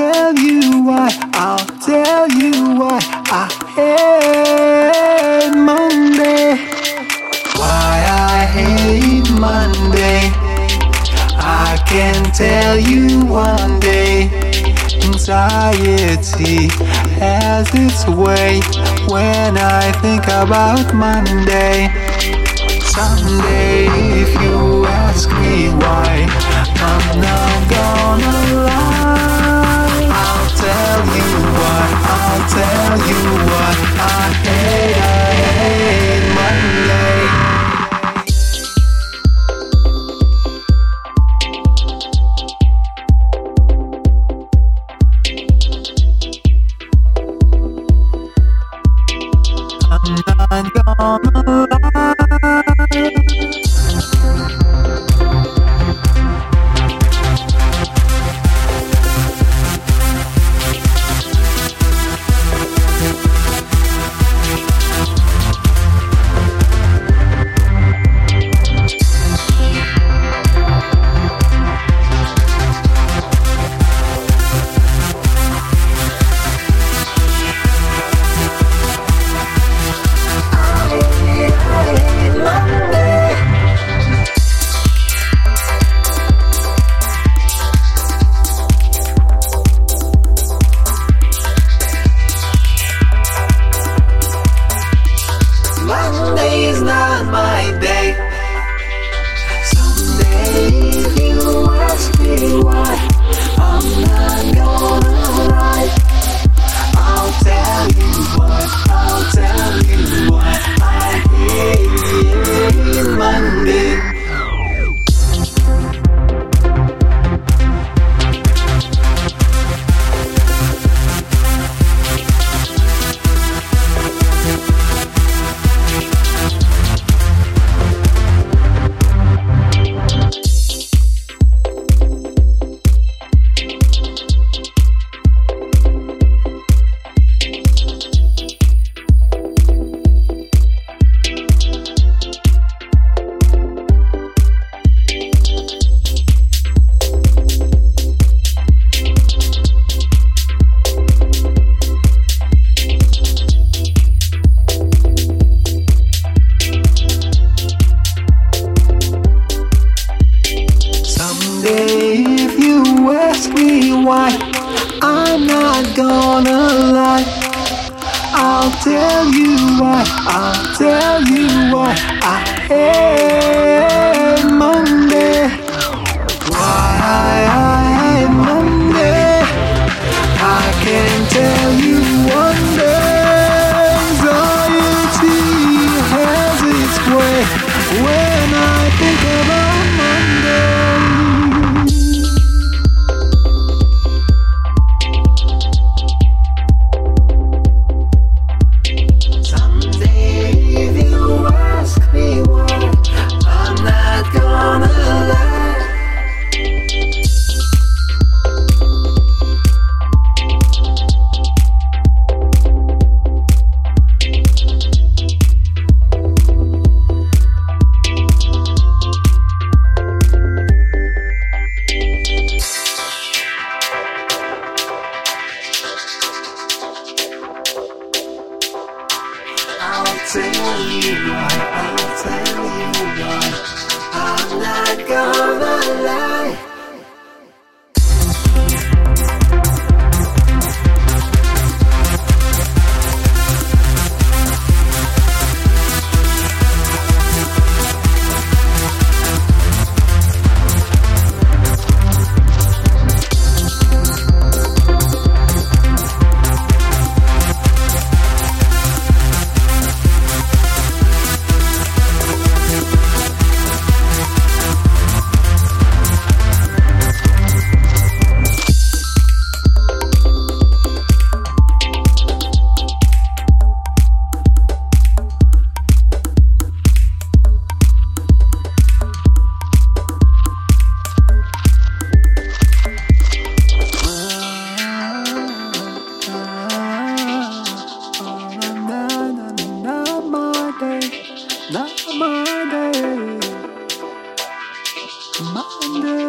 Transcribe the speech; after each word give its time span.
tell 0.00 0.32
you 0.34 0.82
why. 0.82 1.10
I'll 1.34 1.66
tell 1.90 2.26
you 2.40 2.52
why 2.80 3.00
I 3.42 3.46
hate 3.76 5.56
Monday. 5.72 6.46
Why 7.60 7.94
I 8.32 8.38
hate 8.56 9.30
Monday. 9.48 10.20
I 11.36 11.70
can 11.86 12.18
tell 12.32 12.78
you 12.78 13.26
one 13.26 13.78
day. 13.80 14.30
Anxiety 15.04 16.68
has 17.20 17.68
its 17.74 18.00
way 18.08 18.62
when 19.14 19.58
I 19.58 19.92
think 20.00 20.24
about 20.42 20.94
Monday. 20.94 21.76
Someday, 22.96 23.86
if 24.24 24.32
you 24.42 24.86
ask 24.86 25.28
me 25.42 25.68
why, 25.80 26.10
I'm 26.88 27.20
not 27.20 27.70
gone. 27.70 27.99
Tell 32.50 32.98
you 32.98 33.22
what 33.46 33.76
I 34.00 34.26
hate, 34.42 34.96
I 34.96 35.34
hate 35.46 36.26
Monday. 36.34 37.20
I'm 49.92 50.14
not 50.26 50.74
gonna 50.74 51.29
why, 164.04 164.30
I'm 165.02 165.46
not 165.46 165.96
gonna 165.96 166.92
lie. 166.92 167.24
I'll 168.32 168.70
tell 168.82 169.32
you 169.32 169.56
why, 169.80 170.04
I'll 170.26 170.76
tell 170.76 171.22
you 171.22 171.74
why 171.74 171.94
I 172.22 172.36
hate 172.68 173.99
you 230.88 231.19
Monday's 295.92 296.04
not 296.04 296.19